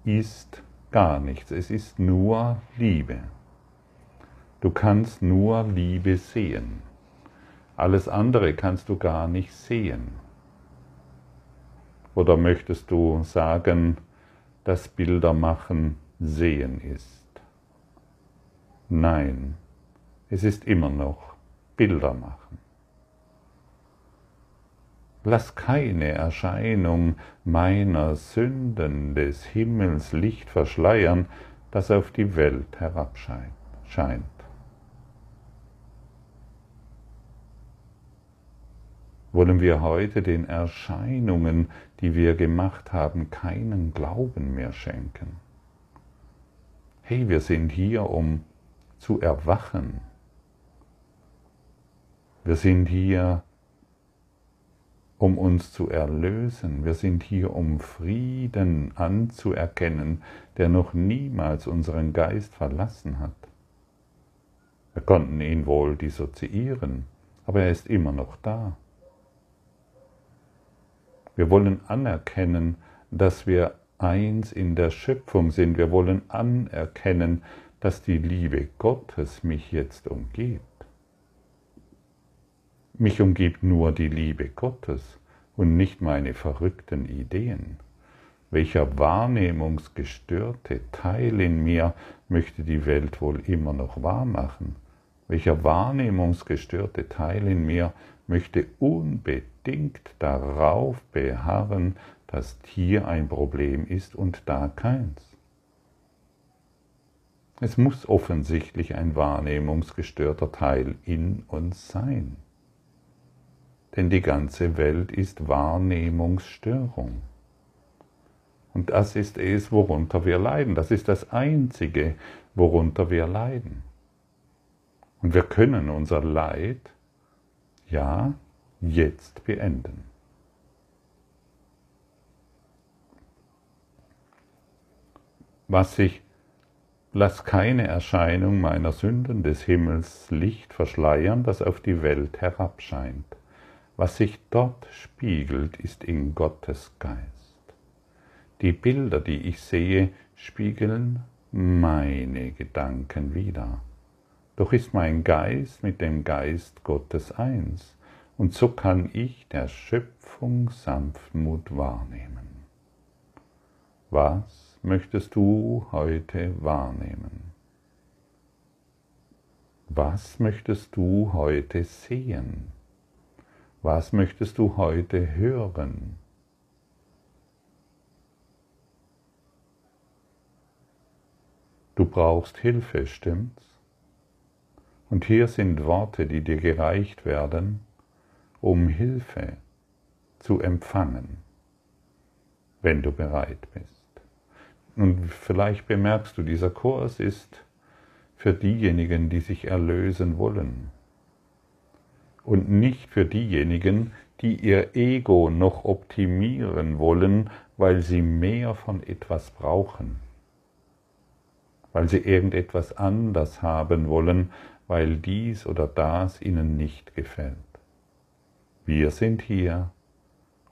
ist 0.04 0.64
gar 0.92 1.20
nichts. 1.20 1.52
Es 1.52 1.70
ist 1.70 2.00
nur 2.00 2.62
Liebe. 2.78 3.20
Du 4.62 4.72
kannst 4.72 5.22
nur 5.22 5.64
Liebe 5.64 6.18
sehen. 6.18 6.82
Alles 7.78 8.10
andere 8.10 8.54
kannst 8.54 8.90
du 8.90 8.98
gar 8.98 9.30
nicht 9.30 9.54
sehen. 9.54 10.10
Oder 12.14 12.36
möchtest 12.36 12.92
du 12.92 13.24
sagen, 13.24 13.98
dass 14.66 14.90
Bilder 14.90 15.34
machen 15.34 15.96
sehen 16.20 16.82
ist? 16.82 17.26
Nein, 18.90 19.56
es 20.30 20.44
ist 20.44 20.66
immer 20.66 20.90
noch 20.90 21.36
Bilder 21.78 22.14
machen. 22.14 22.58
Lass 25.24 25.56
keine 25.56 26.10
Erscheinung 26.10 27.16
meiner 27.46 28.18
Sünden 28.18 29.16
des 29.16 29.46
Himmels 29.46 30.12
Licht 30.12 30.50
verschleiern, 30.50 31.28
das 31.72 31.92
auf 31.92 32.12
die 32.12 32.36
Welt 32.36 32.80
herabscheint. 32.80 33.54
Wollen 39.32 39.60
wir 39.60 39.82
heute 39.82 40.22
den 40.22 40.46
Erscheinungen, 40.46 41.70
die 42.02 42.16
wir 42.16 42.36
gemacht 42.36 42.94
haben, 42.94 43.30
keinen 43.30 43.94
Glauben 43.94 44.56
mehr 44.56 44.74
schenken. 44.74 45.38
Hey, 47.02 47.28
wir 47.30 47.42
sind 47.42 47.72
hier, 47.72 48.10
um 48.10 48.44
zu 48.98 49.20
erwachen. 49.20 50.02
Wir 52.44 52.56
sind 52.56 52.88
hier, 52.88 53.44
um 55.18 55.38
uns 55.38 55.72
zu 55.74 55.90
erlösen. 55.90 56.86
Wir 56.86 56.94
sind 56.94 57.24
hier, 57.24 57.54
um 57.54 57.80
Frieden 57.80 58.94
anzuerkennen, 58.96 60.24
der 60.58 60.70
noch 60.70 60.94
niemals 60.94 61.68
unseren 61.68 62.14
Geist 62.14 62.56
verlassen 62.56 63.20
hat. 63.20 63.36
Wir 64.94 65.04
konnten 65.04 65.42
ihn 65.42 65.66
wohl 65.66 65.96
dissoziieren, 65.96 67.06
aber 67.46 67.64
er 67.64 67.72
ist 67.72 67.88
immer 67.88 68.12
noch 68.12 68.38
da. 68.38 68.78
Wir 71.40 71.50
wollen 71.50 71.80
anerkennen, 71.88 72.76
dass 73.12 73.48
wir 73.48 73.76
eins 73.98 74.52
in 74.52 74.76
der 74.76 74.90
Schöpfung 74.90 75.52
sind. 75.52 75.78
Wir 75.78 75.90
wollen 75.90 76.24
anerkennen, 76.28 77.44
dass 77.80 78.02
die 78.02 78.18
Liebe 78.18 78.68
Gottes 78.78 79.42
mich 79.42 79.72
jetzt 79.72 80.10
umgibt. 80.10 80.60
Mich 82.98 83.22
umgibt 83.22 83.64
nur 83.64 83.94
die 83.94 84.10
Liebe 84.10 84.50
Gottes 84.50 85.18
und 85.56 85.78
nicht 85.78 86.02
meine 86.02 86.34
verrückten 86.34 87.06
Ideen. 87.06 87.78
Welcher 88.52 89.00
wahrnehmungsgestörte 89.00 90.82
Teil 90.92 91.40
in 91.40 91.64
mir 91.64 91.94
möchte 92.28 92.64
die 92.64 92.86
Welt 92.86 93.22
wohl 93.22 93.40
immer 93.48 93.72
noch 93.72 94.04
wahrmachen? 94.04 94.76
Welcher 95.30 95.64
wahrnehmungsgestörte 95.64 97.08
Teil 97.08 97.48
in 97.48 97.64
mir 97.64 97.94
möchte 98.26 98.66
unbedingt 98.80 100.02
darauf 100.18 101.02
beharren, 101.12 101.98
dass 102.26 102.58
hier 102.66 103.08
ein 103.08 103.30
Problem 103.30 103.86
ist 103.86 104.16
und 104.16 104.42
da 104.48 104.68
keins. 104.68 105.22
Es 107.62 107.78
muss 107.78 108.10
offensichtlich 108.10 108.96
ein 108.96 109.16
wahrnehmungsgestörter 109.16 110.52
Teil 110.52 110.96
in 111.06 111.44
uns 111.48 111.88
sein. 111.88 112.38
Denn 113.96 114.10
die 114.10 114.22
ganze 114.22 114.78
Welt 114.78 115.12
ist 115.12 115.48
Wahrnehmungsstörung. 115.48 117.22
Und 118.74 118.90
das 118.90 119.16
ist 119.16 119.38
es, 119.38 119.72
worunter 119.72 120.26
wir 120.26 120.40
leiden. 120.40 120.74
Das 120.74 120.90
ist 120.90 121.08
das 121.08 121.32
Einzige, 121.32 122.16
worunter 122.56 123.12
wir 123.12 123.28
leiden. 123.28 123.84
Und 125.22 125.34
wir 125.34 125.44
können 125.44 125.90
unser 125.90 126.24
Leid 126.24 126.94
ja, 127.88 128.34
jetzt 128.82 129.44
beenden. 129.44 130.04
Was 135.68 136.00
ich, 136.00 136.22
lass 137.14 137.44
keine 137.44 137.88
Erscheinung 137.88 138.62
meiner 138.62 138.92
Sünden 138.92 139.44
des 139.44 139.64
Himmels 139.64 140.32
Licht 140.32 140.74
verschleiern, 140.74 141.44
das 141.44 141.62
auf 141.62 141.80
die 141.80 142.02
Welt 142.02 142.42
herabscheint. 142.42 143.36
Was 143.98 144.18
sich 144.18 144.40
dort 144.50 144.88
spiegelt, 144.92 145.78
ist 145.78 146.04
in 146.04 146.34
Gottes 146.34 146.96
Geist. 147.00 147.20
Die 148.62 148.72
Bilder, 148.72 149.20
die 149.20 149.42
ich 149.42 149.62
sehe, 149.62 150.10
spiegeln 150.36 151.24
meine 151.52 152.52
Gedanken 152.52 153.34
wider. 153.34 153.82
Doch 154.60 154.74
ist 154.74 154.94
mein 154.94 155.24
Geist 155.24 155.84
mit 155.84 156.02
dem 156.02 156.26
Geist 156.26 156.84
Gottes 156.84 157.32
eins, 157.32 157.96
und 158.38 158.54
so 158.54 158.68
kann 158.68 159.10
ich 159.14 159.48
der 159.48 159.70
Schöpfung 159.70 160.70
Sanftmut 160.70 161.78
wahrnehmen. 161.78 162.66
Was 164.10 164.78
möchtest 164.84 165.36
du 165.36 165.88
heute 165.94 166.62
wahrnehmen? 166.62 167.54
Was 169.88 170.40
möchtest 170.40 170.94
du 170.98 171.32
heute 171.32 171.86
sehen? 171.86 172.74
Was 173.82 174.12
möchtest 174.12 174.58
du 174.58 174.76
heute 174.76 175.36
hören? 175.36 176.18
Du 181.96 182.04
brauchst 182.04 182.58
Hilfe, 182.58 183.08
stimmt's? 183.08 183.69
Und 185.10 185.26
hier 185.26 185.48
sind 185.48 185.86
Worte, 185.86 186.26
die 186.26 186.42
dir 186.42 186.58
gereicht 186.58 187.26
werden, 187.26 187.82
um 188.62 188.88
Hilfe 188.88 189.54
zu 190.40 190.60
empfangen, 190.60 191.38
wenn 192.82 193.02
du 193.02 193.12
bereit 193.12 193.68
bist. 193.74 194.06
Und 194.96 195.26
vielleicht 195.32 195.88
bemerkst 195.88 196.38
du, 196.38 196.44
dieser 196.44 196.70
Kurs 196.70 197.20
ist 197.20 197.64
für 198.36 198.54
diejenigen, 198.54 199.30
die 199.30 199.40
sich 199.40 199.66
erlösen 199.66 200.38
wollen 200.38 200.92
und 202.44 202.70
nicht 202.70 203.10
für 203.10 203.26
diejenigen, 203.26 204.12
die 204.42 204.56
ihr 204.56 204.96
Ego 204.96 205.50
noch 205.50 205.86
optimieren 205.86 206.98
wollen, 206.98 207.50
weil 207.78 208.02
sie 208.02 208.22
mehr 208.22 208.76
von 208.76 209.04
etwas 209.04 209.52
brauchen 209.52 210.20
weil 211.94 212.08
sie 212.08 212.20
irgendetwas 212.20 212.96
anders 212.98 213.62
haben 213.62 214.08
wollen, 214.10 214.52
weil 214.90 215.18
dies 215.18 215.68
oder 215.68 215.88
das 215.88 216.42
ihnen 216.42 216.76
nicht 216.76 217.16
gefällt. 217.16 217.56
Wir 218.88 219.12
sind 219.12 219.44
hier, 219.44 219.92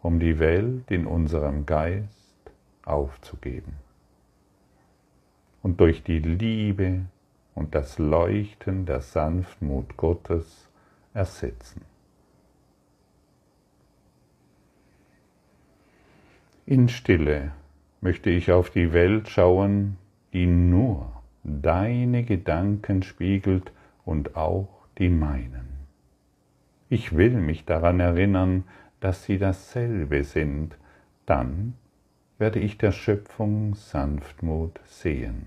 um 0.01 0.19
die 0.19 0.39
Welt 0.39 0.89
in 0.89 1.05
unserem 1.05 1.67
Geist 1.67 2.51
aufzugeben 2.83 3.73
und 5.61 5.79
durch 5.79 6.01
die 6.01 6.17
Liebe 6.17 7.05
und 7.53 7.75
das 7.75 7.99
Leuchten 7.99 8.87
der 8.87 9.01
Sanftmut 9.01 9.97
Gottes 9.97 10.67
ersetzen. 11.13 11.81
In 16.65 16.89
Stille 16.89 17.51
möchte 18.01 18.31
ich 18.31 18.51
auf 18.51 18.71
die 18.71 18.93
Welt 18.93 19.29
schauen, 19.29 19.97
die 20.33 20.47
nur 20.47 21.11
deine 21.43 22.23
Gedanken 22.23 23.03
spiegelt 23.03 23.71
und 24.07 24.37
auch 24.37 24.87
die 24.97 25.09
meinen. 25.09 25.67
Ich 26.89 27.15
will 27.15 27.35
mich 27.35 27.65
daran 27.65 27.99
erinnern, 27.99 28.63
dass 29.01 29.25
sie 29.25 29.37
dasselbe 29.37 30.23
sind, 30.23 30.77
dann 31.25 31.73
werde 32.37 32.59
ich 32.59 32.77
der 32.77 32.93
Schöpfung 32.93 33.75
Sanftmut 33.75 34.79
sehen. 34.85 35.45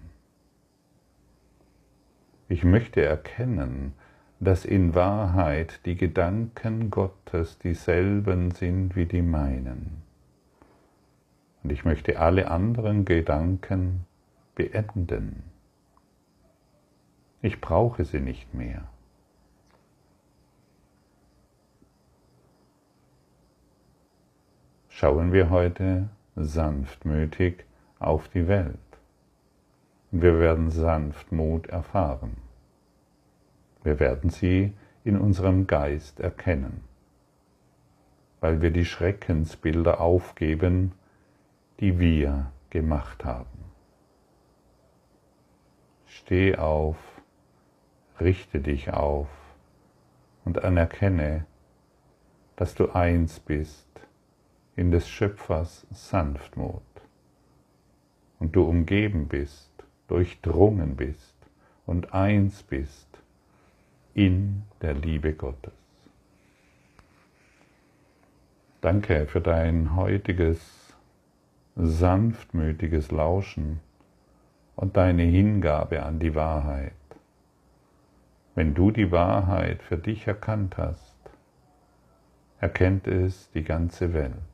Ich 2.48 2.62
möchte 2.62 3.02
erkennen, 3.02 3.94
dass 4.40 4.64
in 4.64 4.94
Wahrheit 4.94 5.80
die 5.86 5.96
Gedanken 5.96 6.90
Gottes 6.90 7.58
dieselben 7.58 8.50
sind 8.50 8.94
wie 8.94 9.06
die 9.06 9.22
meinen. 9.22 10.02
Und 11.62 11.72
ich 11.72 11.84
möchte 11.84 12.18
alle 12.18 12.50
anderen 12.50 13.04
Gedanken 13.04 14.04
beenden. 14.54 15.49
Ich 17.42 17.60
brauche 17.60 18.04
sie 18.04 18.20
nicht 18.20 18.52
mehr. 18.52 18.82
Schauen 24.88 25.32
wir 25.32 25.48
heute 25.48 26.10
sanftmütig 26.36 27.64
auf 27.98 28.28
die 28.28 28.46
Welt. 28.48 28.76
Wir 30.10 30.38
werden 30.38 30.70
Sanftmut 30.70 31.68
erfahren. 31.68 32.36
Wir 33.82 33.98
werden 33.98 34.28
sie 34.28 34.74
in 35.04 35.16
unserem 35.16 35.66
Geist 35.66 36.20
erkennen, 36.20 36.84
weil 38.40 38.60
wir 38.60 38.70
die 38.70 38.84
Schreckensbilder 38.84 40.00
aufgeben, 40.00 40.92
die 41.78 41.98
wir 41.98 42.52
gemacht 42.68 43.24
haben. 43.24 43.64
Steh 46.06 46.56
auf, 46.56 46.98
richte 48.20 48.60
dich 48.60 48.92
auf 48.92 49.28
und 50.44 50.64
anerkenne, 50.64 51.46
dass 52.56 52.74
du 52.74 52.90
eins 52.90 53.40
bist 53.40 53.88
in 54.76 54.90
des 54.90 55.08
Schöpfers 55.08 55.86
Sanftmut 55.90 56.82
und 58.38 58.56
du 58.56 58.64
umgeben 58.64 59.28
bist, 59.28 59.70
durchdrungen 60.08 60.96
bist 60.96 61.34
und 61.86 62.12
eins 62.14 62.62
bist 62.62 63.08
in 64.14 64.62
der 64.82 64.94
Liebe 64.94 65.34
Gottes. 65.34 65.72
Danke 68.80 69.26
für 69.26 69.40
dein 69.40 69.94
heutiges 69.94 70.94
sanftmütiges 71.76 73.10
Lauschen 73.10 73.80
und 74.76 74.96
deine 74.96 75.22
Hingabe 75.22 76.02
an 76.02 76.18
die 76.18 76.34
Wahrheit. 76.34 76.99
Wenn 78.54 78.74
du 78.74 78.90
die 78.90 79.12
Wahrheit 79.12 79.82
für 79.82 79.96
dich 79.96 80.26
erkannt 80.26 80.76
hast, 80.76 81.16
erkennt 82.58 83.06
es 83.06 83.50
die 83.52 83.62
ganze 83.62 84.12
Welt. 84.12 84.49